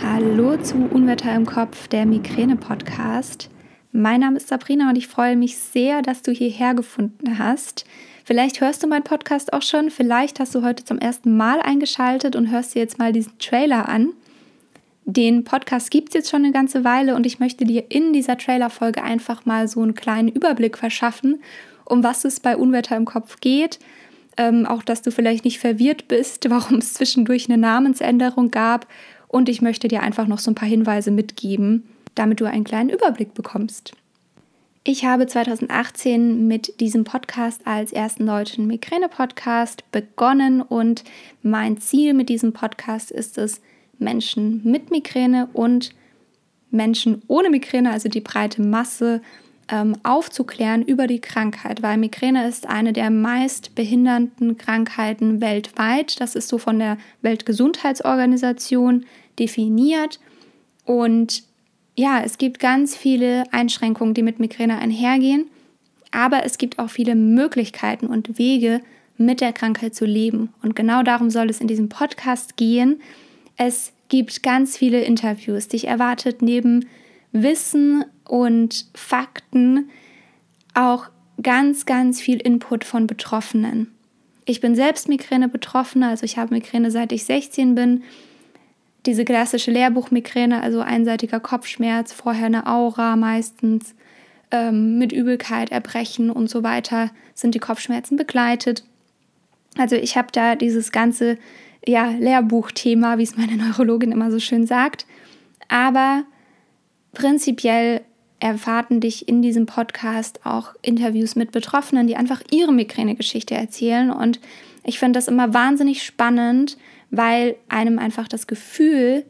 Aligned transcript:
Hallo 0.00 0.56
zu 0.56 0.76
Unwetter 0.76 1.34
im 1.34 1.44
Kopf, 1.44 1.88
der 1.88 2.06
Migräne-Podcast. 2.06 3.50
Mein 3.90 4.20
Name 4.20 4.36
ist 4.36 4.46
Sabrina 4.46 4.90
und 4.90 4.96
ich 4.96 5.08
freue 5.08 5.36
mich 5.36 5.58
sehr, 5.58 6.02
dass 6.02 6.22
du 6.22 6.30
hierher 6.30 6.74
gefunden 6.74 7.38
hast. 7.38 7.84
Vielleicht 8.24 8.60
hörst 8.60 8.82
du 8.82 8.86
meinen 8.86 9.02
Podcast 9.02 9.52
auch 9.52 9.62
schon, 9.62 9.90
vielleicht 9.90 10.38
hast 10.38 10.54
du 10.54 10.62
heute 10.62 10.84
zum 10.84 10.98
ersten 10.98 11.36
Mal 11.36 11.60
eingeschaltet 11.60 12.36
und 12.36 12.50
hörst 12.50 12.76
dir 12.76 12.78
jetzt 12.80 12.98
mal 12.98 13.12
diesen 13.12 13.38
Trailer 13.40 13.88
an. 13.88 14.10
Den 15.04 15.42
Podcast 15.42 15.90
gibt 15.90 16.10
es 16.10 16.14
jetzt 16.14 16.30
schon 16.30 16.44
eine 16.44 16.52
ganze 16.52 16.84
Weile 16.84 17.16
und 17.16 17.26
ich 17.26 17.40
möchte 17.40 17.64
dir 17.64 17.90
in 17.90 18.12
dieser 18.12 18.38
Trailer-Folge 18.38 19.02
einfach 19.02 19.46
mal 19.46 19.66
so 19.66 19.82
einen 19.82 19.96
kleinen 19.96 20.28
Überblick 20.28 20.78
verschaffen, 20.78 21.42
um 21.84 22.04
was 22.04 22.24
es 22.24 22.38
bei 22.38 22.56
Unwetter 22.56 22.96
im 22.96 23.04
Kopf 23.04 23.40
geht. 23.40 23.80
Ähm, 24.36 24.64
auch, 24.64 24.84
dass 24.84 25.02
du 25.02 25.10
vielleicht 25.10 25.44
nicht 25.44 25.58
verwirrt 25.58 26.06
bist, 26.06 26.48
warum 26.50 26.78
es 26.78 26.94
zwischendurch 26.94 27.48
eine 27.48 27.58
Namensänderung 27.58 28.52
gab 28.52 28.86
und 29.28 29.48
ich 29.48 29.62
möchte 29.62 29.88
dir 29.88 30.02
einfach 30.02 30.26
noch 30.26 30.38
so 30.38 30.50
ein 30.50 30.54
paar 30.54 30.68
Hinweise 30.68 31.10
mitgeben, 31.10 31.84
damit 32.14 32.40
du 32.40 32.46
einen 32.46 32.64
kleinen 32.64 32.90
Überblick 32.90 33.34
bekommst. 33.34 33.92
Ich 34.84 35.04
habe 35.04 35.26
2018 35.26 36.48
mit 36.48 36.80
diesem 36.80 37.04
Podcast 37.04 37.66
als 37.66 37.92
ersten 37.92 38.26
deutschen 38.26 38.66
Migräne-Podcast 38.66 39.84
begonnen 39.92 40.62
und 40.62 41.04
mein 41.42 41.78
Ziel 41.78 42.14
mit 42.14 42.30
diesem 42.30 42.54
Podcast 42.54 43.10
ist 43.10 43.36
es, 43.36 43.60
Menschen 43.98 44.62
mit 44.64 44.90
Migräne 44.90 45.48
und 45.52 45.94
Menschen 46.70 47.22
ohne 47.26 47.50
Migräne, 47.50 47.90
also 47.90 48.08
die 48.08 48.20
breite 48.20 48.62
Masse, 48.62 49.20
ähm, 49.70 49.96
aufzuklären 50.02 50.82
über 50.82 51.06
die 51.06 51.20
Krankheit, 51.20 51.82
weil 51.82 51.98
Migräne 51.98 52.48
ist 52.48 52.66
eine 52.66 52.92
der 52.92 53.10
meist 53.10 53.74
behindernden 53.74 54.56
Krankheiten 54.56 55.40
weltweit. 55.40 56.20
Das 56.20 56.34
ist 56.34 56.48
so 56.48 56.58
von 56.58 56.78
der 56.78 56.98
Weltgesundheitsorganisation 57.22 59.04
definiert. 59.38 60.20
Und 60.84 61.42
ja, 61.96 62.22
es 62.24 62.38
gibt 62.38 62.60
ganz 62.60 62.96
viele 62.96 63.44
Einschränkungen, 63.52 64.14
die 64.14 64.22
mit 64.22 64.38
Migräne 64.40 64.78
einhergehen, 64.78 65.46
aber 66.10 66.44
es 66.44 66.58
gibt 66.58 66.78
auch 66.78 66.90
viele 66.90 67.14
Möglichkeiten 67.14 68.06
und 68.06 68.38
Wege, 68.38 68.80
mit 69.18 69.40
der 69.40 69.52
Krankheit 69.52 69.94
zu 69.94 70.06
leben. 70.06 70.54
Und 70.62 70.76
genau 70.76 71.02
darum 71.02 71.28
soll 71.28 71.50
es 71.50 71.60
in 71.60 71.66
diesem 71.66 71.88
Podcast 71.88 72.56
gehen. 72.56 73.00
Es 73.56 73.92
gibt 74.08 74.42
ganz 74.42 74.76
viele 74.76 75.00
Interviews. 75.00 75.68
Dich 75.68 75.88
erwartet 75.88 76.40
neben 76.40 76.86
Wissen 77.32 78.04
und 78.28 78.86
Fakten 78.94 79.90
auch 80.74 81.10
ganz, 81.42 81.86
ganz 81.86 82.20
viel 82.20 82.40
Input 82.40 82.84
von 82.84 83.06
Betroffenen. 83.06 83.92
Ich 84.44 84.60
bin 84.60 84.74
selbst 84.74 85.08
Migräne-Betroffene, 85.08 86.08
also 86.08 86.24
ich 86.24 86.38
habe 86.38 86.54
Migräne 86.54 86.90
seit 86.90 87.12
ich 87.12 87.24
16 87.24 87.74
bin. 87.74 88.02
Diese 89.06 89.24
klassische 89.24 89.70
Lehrbuchmigräne, 89.70 90.62
also 90.62 90.80
einseitiger 90.80 91.40
Kopfschmerz, 91.40 92.12
vorher 92.12 92.46
eine 92.46 92.66
Aura 92.66 93.16
meistens, 93.16 93.94
ähm, 94.50 94.98
mit 94.98 95.12
Übelkeit, 95.12 95.70
Erbrechen 95.70 96.30
und 96.30 96.48
so 96.48 96.62
weiter 96.62 97.10
sind 97.34 97.54
die 97.54 97.58
Kopfschmerzen 97.58 98.16
begleitet. 98.16 98.84
Also 99.76 99.96
ich 99.96 100.16
habe 100.16 100.28
da 100.32 100.56
dieses 100.56 100.92
ganze 100.92 101.38
ja, 101.86 102.10
Lehrbuchthema, 102.10 103.18
wie 103.18 103.22
es 103.22 103.36
meine 103.36 103.56
Neurologin 103.56 104.12
immer 104.12 104.30
so 104.30 104.40
schön 104.40 104.66
sagt. 104.66 105.06
Aber 105.68 106.24
prinzipiell 107.12 108.00
erwarten 108.40 109.00
dich 109.00 109.28
in 109.28 109.42
diesem 109.42 109.66
Podcast 109.66 110.40
auch 110.44 110.74
Interviews 110.82 111.34
mit 111.36 111.50
Betroffenen, 111.50 112.06
die 112.06 112.16
einfach 112.16 112.42
ihre 112.50 112.72
Migränegeschichte 112.72 113.54
erzählen. 113.54 114.10
Und 114.10 114.40
ich 114.84 114.98
finde 114.98 115.18
das 115.18 115.28
immer 115.28 115.54
wahnsinnig 115.54 116.02
spannend, 116.02 116.78
weil 117.10 117.56
einem 117.68 117.98
einfach 117.98 118.28
das 118.28 118.46
Gefühl 118.46 119.24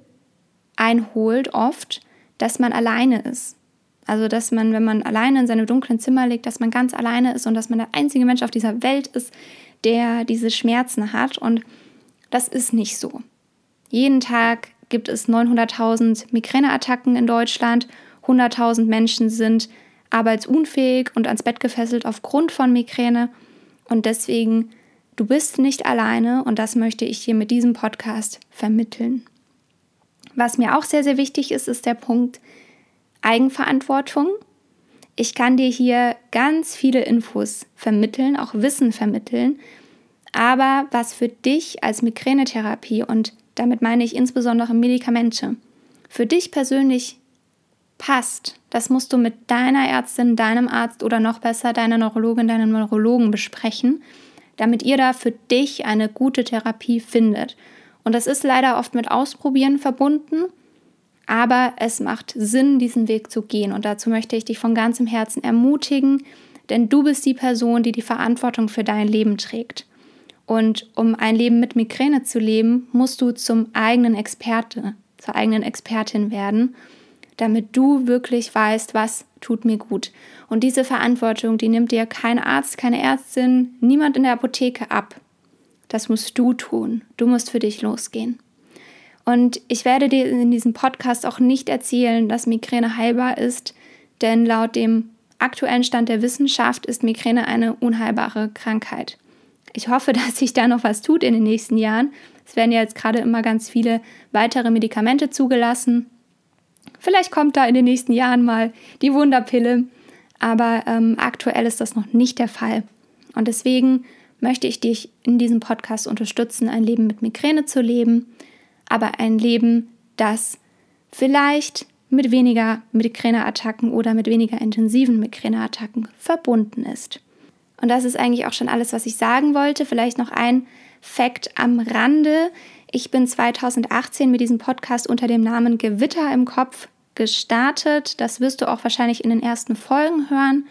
einholt 0.76 1.54
oft, 1.54 2.00
dass 2.38 2.58
man 2.58 2.72
alleine 2.72 3.20
ist. 3.22 3.56
Also, 4.06 4.26
dass 4.28 4.52
man, 4.52 4.72
wenn 4.72 4.84
man 4.84 5.02
alleine 5.02 5.40
in 5.40 5.46
seinem 5.46 5.66
dunklen 5.66 6.00
Zimmer 6.00 6.26
liegt, 6.26 6.46
dass 6.46 6.60
man 6.60 6.70
ganz 6.70 6.94
alleine 6.94 7.34
ist 7.34 7.46
und 7.46 7.54
dass 7.54 7.68
man 7.68 7.78
der 7.78 7.88
einzige 7.92 8.24
Mensch 8.24 8.42
auf 8.42 8.50
dieser 8.50 8.82
Welt 8.82 9.08
ist, 9.08 9.32
der 9.84 10.24
diese 10.24 10.50
Schmerzen 10.50 11.12
hat. 11.12 11.36
Und 11.36 11.62
das 12.30 12.48
ist 12.48 12.72
nicht 12.72 12.98
so. 12.98 13.20
Jeden 13.90 14.20
Tag 14.20 14.68
gibt 14.88 15.08
es 15.08 15.28
900.000 15.28 16.26
Migräneattacken 16.30 17.16
in 17.16 17.26
Deutschland. 17.26 17.86
100.000 18.28 18.84
Menschen 18.84 19.30
sind 19.30 19.68
arbeitsunfähig 20.10 21.10
und 21.14 21.26
ans 21.26 21.42
Bett 21.42 21.60
gefesselt 21.60 22.06
aufgrund 22.06 22.52
von 22.52 22.72
Migräne. 22.72 23.30
Und 23.88 24.06
deswegen, 24.06 24.70
du 25.16 25.26
bist 25.26 25.58
nicht 25.58 25.86
alleine 25.86 26.44
und 26.44 26.58
das 26.58 26.76
möchte 26.76 27.04
ich 27.04 27.24
dir 27.24 27.34
mit 27.34 27.50
diesem 27.50 27.72
Podcast 27.72 28.40
vermitteln. 28.50 29.24
Was 30.34 30.58
mir 30.58 30.78
auch 30.78 30.84
sehr, 30.84 31.02
sehr 31.02 31.16
wichtig 31.16 31.50
ist, 31.50 31.68
ist 31.68 31.86
der 31.86 31.94
Punkt 31.94 32.40
Eigenverantwortung. 33.22 34.28
Ich 35.16 35.34
kann 35.34 35.56
dir 35.56 35.68
hier 35.68 36.14
ganz 36.30 36.76
viele 36.76 37.02
Infos 37.02 37.66
vermitteln, 37.74 38.36
auch 38.36 38.54
Wissen 38.54 38.92
vermitteln. 38.92 39.58
Aber 40.32 40.86
was 40.92 41.12
für 41.12 41.28
dich 41.28 41.82
als 41.82 42.02
Migränetherapie 42.02 43.02
und 43.02 43.32
damit 43.56 43.82
meine 43.82 44.04
ich 44.04 44.14
insbesondere 44.14 44.74
Medikamente, 44.74 45.56
für 46.08 46.26
dich 46.26 46.52
persönlich 46.52 47.17
passt, 47.98 48.58
das 48.70 48.90
musst 48.90 49.12
du 49.12 49.18
mit 49.18 49.50
deiner 49.50 49.86
Ärztin, 49.86 50.36
deinem 50.36 50.68
Arzt 50.68 51.02
oder 51.02 51.20
noch 51.20 51.40
besser 51.40 51.72
deiner 51.72 51.98
Neurologin, 51.98 52.48
deinem 52.48 52.70
Neurologen 52.70 53.30
besprechen, 53.30 54.02
damit 54.56 54.82
ihr 54.82 54.96
da 54.96 55.12
für 55.12 55.32
dich 55.32 55.84
eine 55.84 56.08
gute 56.08 56.44
Therapie 56.44 57.00
findet. 57.00 57.56
Und 58.04 58.14
das 58.14 58.26
ist 58.26 58.44
leider 58.44 58.78
oft 58.78 58.94
mit 58.94 59.10
Ausprobieren 59.10 59.78
verbunden, 59.78 60.44
aber 61.26 61.74
es 61.76 62.00
macht 62.00 62.32
Sinn, 62.36 62.78
diesen 62.78 63.06
Weg 63.08 63.30
zu 63.30 63.42
gehen. 63.42 63.72
Und 63.72 63.84
dazu 63.84 64.08
möchte 64.08 64.36
ich 64.36 64.46
dich 64.46 64.58
von 64.58 64.74
ganzem 64.74 65.06
Herzen 65.06 65.44
ermutigen, 65.44 66.22
denn 66.70 66.88
du 66.88 67.02
bist 67.02 67.26
die 67.26 67.34
Person, 67.34 67.82
die 67.82 67.92
die 67.92 68.02
Verantwortung 68.02 68.68
für 68.68 68.84
dein 68.84 69.08
Leben 69.08 69.36
trägt. 69.36 69.86
Und 70.46 70.88
um 70.94 71.14
ein 71.14 71.36
Leben 71.36 71.60
mit 71.60 71.76
Migräne 71.76 72.22
zu 72.22 72.38
leben, 72.38 72.88
musst 72.92 73.20
du 73.20 73.32
zum 73.32 73.66
eigenen 73.74 74.14
Experte, 74.14 74.94
zur 75.18 75.36
eigenen 75.36 75.62
Expertin 75.62 76.30
werden, 76.30 76.74
damit 77.38 77.76
du 77.76 78.06
wirklich 78.06 78.54
weißt, 78.54 78.94
was 78.94 79.24
tut 79.40 79.64
mir 79.64 79.78
gut. 79.78 80.12
Und 80.48 80.62
diese 80.62 80.84
Verantwortung, 80.84 81.58
die 81.58 81.68
nimmt 81.68 81.90
dir 81.90 82.06
kein 82.06 82.38
Arzt, 82.38 82.78
keine 82.78 83.02
Ärztin, 83.02 83.74
niemand 83.80 84.16
in 84.16 84.24
der 84.24 84.32
Apotheke 84.32 84.90
ab. 84.90 85.14
Das 85.88 86.08
musst 86.08 86.38
du 86.38 86.52
tun. 86.52 87.02
Du 87.16 87.26
musst 87.26 87.50
für 87.50 87.58
dich 87.58 87.80
losgehen. 87.80 88.38
Und 89.24 89.60
ich 89.68 89.84
werde 89.84 90.08
dir 90.08 90.28
in 90.28 90.50
diesem 90.50 90.74
Podcast 90.74 91.26
auch 91.26 91.38
nicht 91.38 91.68
erzählen, 91.68 92.28
dass 92.28 92.46
Migräne 92.46 92.96
heilbar 92.96 93.38
ist, 93.38 93.74
denn 94.20 94.46
laut 94.46 94.76
dem 94.76 95.10
aktuellen 95.38 95.84
Stand 95.84 96.08
der 96.08 96.22
Wissenschaft 96.22 96.86
ist 96.86 97.02
Migräne 97.02 97.46
eine 97.46 97.74
unheilbare 97.74 98.50
Krankheit 98.52 99.18
ich 99.78 99.88
hoffe, 99.88 100.12
dass 100.12 100.36
sich 100.36 100.52
da 100.52 100.68
noch 100.68 100.84
was 100.84 101.00
tut 101.00 101.22
in 101.22 101.34
den 101.34 101.42
nächsten 101.42 101.78
Jahren. 101.78 102.12
Es 102.46 102.56
werden 102.56 102.72
ja 102.72 102.80
jetzt 102.80 102.94
gerade 102.94 103.18
immer 103.18 103.42
ganz 103.42 103.68
viele 103.68 104.00
weitere 104.32 104.70
Medikamente 104.70 105.30
zugelassen. 105.30 106.06
Vielleicht 106.98 107.30
kommt 107.30 107.56
da 107.56 107.66
in 107.66 107.74
den 107.74 107.84
nächsten 107.84 108.12
Jahren 108.12 108.44
mal 108.44 108.72
die 109.02 109.12
Wunderpille, 109.12 109.84
aber 110.38 110.84
ähm, 110.86 111.16
aktuell 111.18 111.66
ist 111.66 111.80
das 111.80 111.94
noch 111.94 112.12
nicht 112.12 112.38
der 112.38 112.48
Fall. 112.48 112.82
Und 113.34 113.48
deswegen 113.48 114.04
möchte 114.40 114.66
ich 114.66 114.80
dich 114.80 115.10
in 115.22 115.38
diesem 115.38 115.60
Podcast 115.60 116.06
unterstützen, 116.06 116.68
ein 116.68 116.84
Leben 116.84 117.06
mit 117.06 117.22
Migräne 117.22 117.64
zu 117.64 117.80
leben, 117.80 118.26
aber 118.88 119.18
ein 119.18 119.38
Leben, 119.38 119.88
das 120.16 120.58
vielleicht 121.12 121.86
mit 122.10 122.30
weniger 122.30 122.82
Migräneattacken 122.92 123.92
oder 123.92 124.14
mit 124.14 124.26
weniger 124.26 124.60
intensiven 124.60 125.18
Migräneattacken 125.18 126.08
verbunden 126.18 126.84
ist. 126.84 127.20
Und 127.80 127.88
das 127.88 128.04
ist 128.04 128.18
eigentlich 128.18 128.46
auch 128.46 128.52
schon 128.52 128.68
alles, 128.68 128.92
was 128.92 129.06
ich 129.06 129.16
sagen 129.16 129.54
wollte. 129.54 129.84
Vielleicht 129.86 130.18
noch 130.18 130.30
ein 130.30 130.66
Fakt 131.00 131.50
am 131.56 131.78
Rande. 131.78 132.50
Ich 132.90 133.10
bin 133.10 133.26
2018 133.26 134.30
mit 134.30 134.40
diesem 134.40 134.58
Podcast 134.58 135.08
unter 135.08 135.26
dem 135.26 135.42
Namen 135.42 135.78
Gewitter 135.78 136.32
im 136.32 136.44
Kopf 136.44 136.88
gestartet. 137.18 138.20
Das 138.22 138.40
wirst 138.40 138.62
du 138.62 138.68
auch 138.68 138.84
wahrscheinlich 138.84 139.22
in 139.22 139.30
den 139.30 139.42
ersten 139.42 139.76
Folgen 139.76 140.30
hören. 140.30 140.66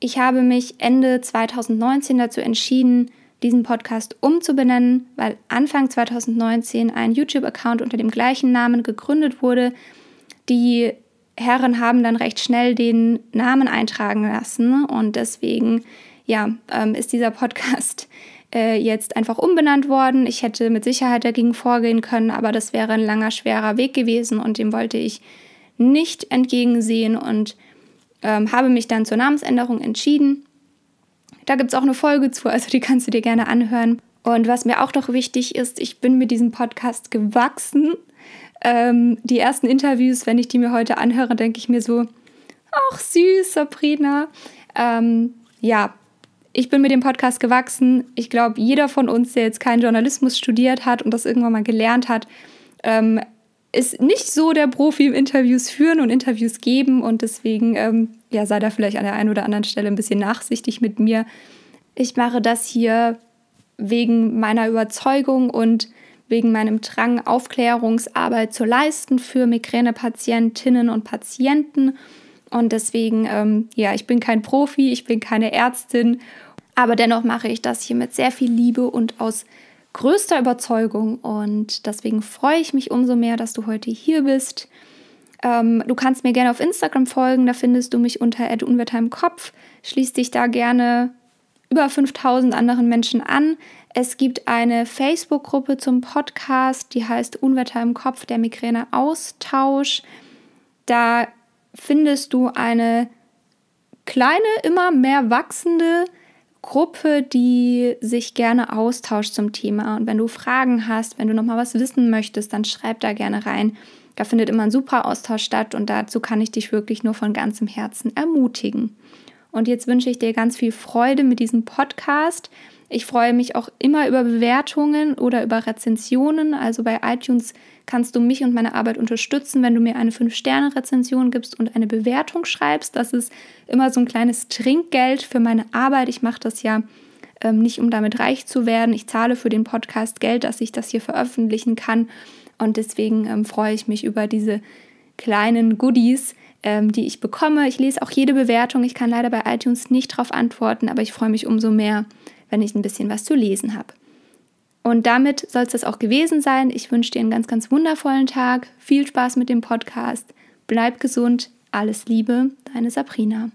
Ich 0.00 0.18
habe 0.18 0.42
mich 0.42 0.74
Ende 0.78 1.20
2019 1.22 2.18
dazu 2.18 2.42
entschieden, 2.42 3.10
diesen 3.42 3.62
Podcast 3.62 4.16
umzubenennen, 4.20 5.06
weil 5.16 5.38
Anfang 5.48 5.88
2019 5.88 6.90
ein 6.90 7.12
YouTube-Account 7.12 7.80
unter 7.80 7.96
dem 7.96 8.10
gleichen 8.10 8.52
Namen 8.52 8.82
gegründet 8.82 9.40
wurde. 9.42 9.72
Die 10.48 10.92
Herren 11.38 11.80
haben 11.80 12.02
dann 12.02 12.16
recht 12.16 12.40
schnell 12.40 12.74
den 12.74 13.20
Namen 13.32 13.68
eintragen 13.68 14.24
lassen 14.24 14.84
und 14.84 15.16
deswegen 15.16 15.84
ja, 16.26 16.50
ähm, 16.70 16.94
ist 16.94 17.12
dieser 17.12 17.30
Podcast 17.30 18.08
äh, 18.54 18.76
jetzt 18.76 19.16
einfach 19.16 19.38
umbenannt 19.38 19.88
worden. 19.88 20.26
Ich 20.26 20.42
hätte 20.42 20.68
mit 20.68 20.84
Sicherheit 20.84 21.24
dagegen 21.24 21.54
vorgehen 21.54 22.00
können, 22.00 22.30
aber 22.30 22.52
das 22.52 22.72
wäre 22.72 22.92
ein 22.92 23.04
langer, 23.04 23.30
schwerer 23.30 23.76
Weg 23.76 23.94
gewesen 23.94 24.40
und 24.40 24.58
dem 24.58 24.72
wollte 24.72 24.98
ich 24.98 25.20
nicht 25.80 26.30
entgegensehen 26.30 27.16
und 27.16 27.56
ähm, 28.22 28.52
habe 28.52 28.68
mich 28.68 28.86
dann 28.86 29.06
zur 29.06 29.16
Namensänderung 29.16 29.80
entschieden. 29.80 30.44
Da 31.46 31.56
gibt 31.56 31.72
es 31.72 31.74
auch 31.74 31.82
eine 31.82 31.94
Folge 31.94 32.30
zu, 32.30 32.48
also 32.48 32.68
die 32.70 32.80
kannst 32.80 33.06
du 33.06 33.10
dir 33.10 33.22
gerne 33.22 33.48
anhören. 33.48 34.00
Und 34.22 34.46
was 34.46 34.64
mir 34.64 34.82
auch 34.82 34.92
noch 34.94 35.08
wichtig 35.08 35.54
ist, 35.54 35.80
ich 35.80 36.00
bin 36.00 36.18
mit 36.18 36.30
diesem 36.30 36.50
Podcast 36.50 37.10
gewachsen. 37.10 37.94
Ähm, 38.62 39.18
die 39.22 39.38
ersten 39.38 39.66
Interviews, 39.66 40.26
wenn 40.26 40.38
ich 40.38 40.48
die 40.48 40.58
mir 40.58 40.72
heute 40.72 40.98
anhöre, 40.98 41.34
denke 41.34 41.58
ich 41.58 41.70
mir 41.70 41.80
so, 41.80 42.06
ach 42.70 42.98
süß, 42.98 43.54
Sabrina. 43.54 44.28
Ähm, 44.74 45.34
ja, 45.60 45.94
ich 46.52 46.68
bin 46.68 46.82
mit 46.82 46.90
dem 46.90 47.00
Podcast 47.00 47.40
gewachsen. 47.40 48.04
Ich 48.14 48.28
glaube, 48.28 48.60
jeder 48.60 48.88
von 48.88 49.08
uns, 49.08 49.32
der 49.32 49.44
jetzt 49.44 49.60
keinen 49.60 49.80
Journalismus 49.80 50.36
studiert 50.36 50.84
hat 50.84 51.00
und 51.00 51.12
das 51.12 51.24
irgendwann 51.24 51.52
mal 51.52 51.62
gelernt 51.62 52.08
hat, 52.08 52.26
ähm, 52.82 53.20
ist 53.72 54.00
nicht 54.00 54.30
so 54.32 54.52
der 54.52 54.66
Profi 54.66 55.06
im 55.06 55.14
Interviews 55.14 55.70
führen 55.70 56.00
und 56.00 56.10
Interviews 56.10 56.60
geben 56.60 57.02
und 57.02 57.22
deswegen 57.22 57.76
ähm, 57.76 58.08
ja, 58.30 58.46
sei 58.46 58.58
da 58.58 58.70
vielleicht 58.70 58.96
an 58.96 59.04
der 59.04 59.14
einen 59.14 59.30
oder 59.30 59.44
anderen 59.44 59.64
Stelle 59.64 59.88
ein 59.88 59.94
bisschen 59.94 60.18
nachsichtig 60.18 60.80
mit 60.80 60.98
mir. 60.98 61.24
Ich 61.94 62.16
mache 62.16 62.40
das 62.40 62.66
hier 62.66 63.18
wegen 63.76 64.40
meiner 64.40 64.68
Überzeugung 64.68 65.50
und 65.50 65.88
wegen 66.28 66.52
meinem 66.52 66.80
Drang, 66.80 67.26
Aufklärungsarbeit 67.26 68.54
zu 68.54 68.64
leisten 68.64 69.18
für 69.18 69.46
Migränepatientinnen 69.46 70.88
und 70.88 71.04
Patienten. 71.04 71.96
Und 72.50 72.72
deswegen, 72.72 73.26
ähm, 73.30 73.68
ja, 73.74 73.94
ich 73.94 74.06
bin 74.06 74.20
kein 74.20 74.42
Profi, 74.42 74.92
ich 74.92 75.04
bin 75.04 75.20
keine 75.20 75.52
Ärztin, 75.52 76.20
aber 76.74 76.96
dennoch 76.96 77.24
mache 77.24 77.48
ich 77.48 77.62
das 77.62 77.82
hier 77.82 77.96
mit 77.96 78.14
sehr 78.14 78.30
viel 78.30 78.50
Liebe 78.50 78.88
und 78.90 79.20
aus 79.20 79.44
größter 79.92 80.38
Überzeugung 80.38 81.18
und 81.18 81.86
deswegen 81.86 82.22
freue 82.22 82.58
ich 82.58 82.72
mich 82.72 82.90
umso 82.90 83.16
mehr, 83.16 83.36
dass 83.36 83.52
du 83.52 83.66
heute 83.66 83.90
hier 83.90 84.22
bist. 84.22 84.68
Ähm, 85.42 85.82
du 85.86 85.94
kannst 85.94 86.24
mir 86.24 86.32
gerne 86.32 86.50
auf 86.50 86.60
Instagram 86.60 87.06
folgen, 87.06 87.46
da 87.46 87.52
findest 87.52 87.94
du 87.94 87.98
mich 87.98 88.20
unter 88.20 88.48
Unwetter 88.62 88.98
im 88.98 89.10
Kopf. 89.10 89.52
Schließ 89.82 90.12
dich 90.12 90.30
da 90.30 90.46
gerne 90.46 91.10
über 91.70 91.88
5000 91.88 92.54
anderen 92.54 92.88
Menschen 92.88 93.20
an. 93.20 93.56
Es 93.94 94.16
gibt 94.16 94.46
eine 94.46 94.86
Facebook-Gruppe 94.86 95.76
zum 95.76 96.00
Podcast, 96.00 96.94
die 96.94 97.06
heißt 97.06 97.42
Unwetter 97.42 97.80
im 97.80 97.94
Kopf, 97.94 98.26
der 98.26 98.38
Migräne 98.38 98.86
Austausch. 98.90 100.02
Da 100.86 101.28
findest 101.74 102.32
du 102.32 102.48
eine 102.48 103.08
kleine, 104.04 104.40
immer 104.64 104.90
mehr 104.90 105.30
wachsende 105.30 106.04
Gruppe, 106.62 107.22
die 107.22 107.96
sich 108.00 108.34
gerne 108.34 108.76
austauscht 108.76 109.32
zum 109.32 109.52
Thema. 109.52 109.96
Und 109.96 110.06
wenn 110.06 110.18
du 110.18 110.28
Fragen 110.28 110.86
hast, 110.88 111.18
wenn 111.18 111.28
du 111.28 111.34
noch 111.34 111.42
mal 111.42 111.56
was 111.56 111.74
wissen 111.74 112.10
möchtest, 112.10 112.52
dann 112.52 112.64
schreib 112.64 113.00
da 113.00 113.12
gerne 113.12 113.46
rein. 113.46 113.76
Da 114.16 114.24
findet 114.24 114.50
immer 114.50 114.64
ein 114.64 114.70
super 114.70 115.06
Austausch 115.06 115.42
statt 115.42 115.74
und 115.74 115.88
dazu 115.88 116.20
kann 116.20 116.40
ich 116.40 116.50
dich 116.50 116.72
wirklich 116.72 117.02
nur 117.02 117.14
von 117.14 117.32
ganzem 117.32 117.66
Herzen 117.66 118.14
ermutigen. 118.14 118.96
Und 119.50 119.66
jetzt 119.66 119.86
wünsche 119.86 120.10
ich 120.10 120.18
dir 120.18 120.32
ganz 120.32 120.56
viel 120.56 120.72
Freude 120.72 121.24
mit 121.24 121.40
diesem 121.40 121.64
Podcast. 121.64 122.50
Ich 122.88 123.06
freue 123.06 123.32
mich 123.32 123.56
auch 123.56 123.68
immer 123.78 124.08
über 124.08 124.24
Bewertungen 124.24 125.14
oder 125.14 125.42
über 125.42 125.66
Rezensionen. 125.66 126.54
Also 126.54 126.82
bei 126.82 127.00
iTunes 127.02 127.54
kannst 127.90 128.14
du 128.14 128.20
mich 128.20 128.44
und 128.44 128.54
meine 128.54 128.74
Arbeit 128.74 128.98
unterstützen, 128.98 129.64
wenn 129.64 129.74
du 129.74 129.80
mir 129.80 129.96
eine 129.96 130.12
5-Sterne-Rezension 130.12 131.32
gibst 131.32 131.58
und 131.58 131.74
eine 131.74 131.88
Bewertung 131.88 132.44
schreibst. 132.44 132.94
Das 132.94 133.12
ist 133.12 133.32
immer 133.66 133.90
so 133.90 133.98
ein 133.98 134.06
kleines 134.06 134.46
Trinkgeld 134.46 135.22
für 135.22 135.40
meine 135.40 135.64
Arbeit. 135.72 136.08
Ich 136.08 136.22
mache 136.22 136.38
das 136.38 136.62
ja 136.62 136.84
ähm, 137.40 137.58
nicht, 137.58 137.80
um 137.80 137.90
damit 137.90 138.20
reich 138.20 138.46
zu 138.46 138.64
werden. 138.64 138.94
Ich 138.94 139.08
zahle 139.08 139.34
für 139.34 139.48
den 139.48 139.64
Podcast 139.64 140.20
Geld, 140.20 140.44
dass 140.44 140.60
ich 140.60 140.70
das 140.70 140.88
hier 140.90 141.00
veröffentlichen 141.00 141.74
kann. 141.74 142.08
Und 142.58 142.76
deswegen 142.76 143.26
ähm, 143.26 143.44
freue 143.44 143.74
ich 143.74 143.88
mich 143.88 144.04
über 144.04 144.28
diese 144.28 144.60
kleinen 145.16 145.76
Goodies, 145.76 146.36
ähm, 146.62 146.92
die 146.92 147.08
ich 147.08 147.18
bekomme. 147.18 147.66
Ich 147.66 147.80
lese 147.80 148.02
auch 148.02 148.10
jede 148.12 148.34
Bewertung. 148.34 148.84
Ich 148.84 148.94
kann 148.94 149.10
leider 149.10 149.30
bei 149.30 149.42
iTunes 149.52 149.90
nicht 149.90 150.12
darauf 150.12 150.32
antworten, 150.32 150.88
aber 150.88 151.02
ich 151.02 151.12
freue 151.12 151.30
mich 151.30 151.44
umso 151.44 151.72
mehr, 151.72 152.04
wenn 152.50 152.62
ich 152.62 152.76
ein 152.76 152.82
bisschen 152.82 153.10
was 153.10 153.24
zu 153.24 153.34
lesen 153.34 153.74
habe. 153.74 153.94
Und 154.82 155.06
damit 155.06 155.50
soll 155.50 155.64
es 155.64 155.72
das 155.72 155.84
auch 155.84 155.98
gewesen 155.98 156.40
sein. 156.40 156.70
Ich 156.70 156.90
wünsche 156.90 157.10
dir 157.10 157.20
einen 157.20 157.30
ganz, 157.30 157.46
ganz 157.46 157.70
wundervollen 157.70 158.26
Tag. 158.26 158.68
Viel 158.78 159.06
Spaß 159.06 159.36
mit 159.36 159.48
dem 159.48 159.60
Podcast. 159.60 160.32
Bleib 160.66 161.00
gesund. 161.00 161.50
Alles 161.70 162.06
Liebe, 162.06 162.50
deine 162.72 162.90
Sabrina. 162.90 163.50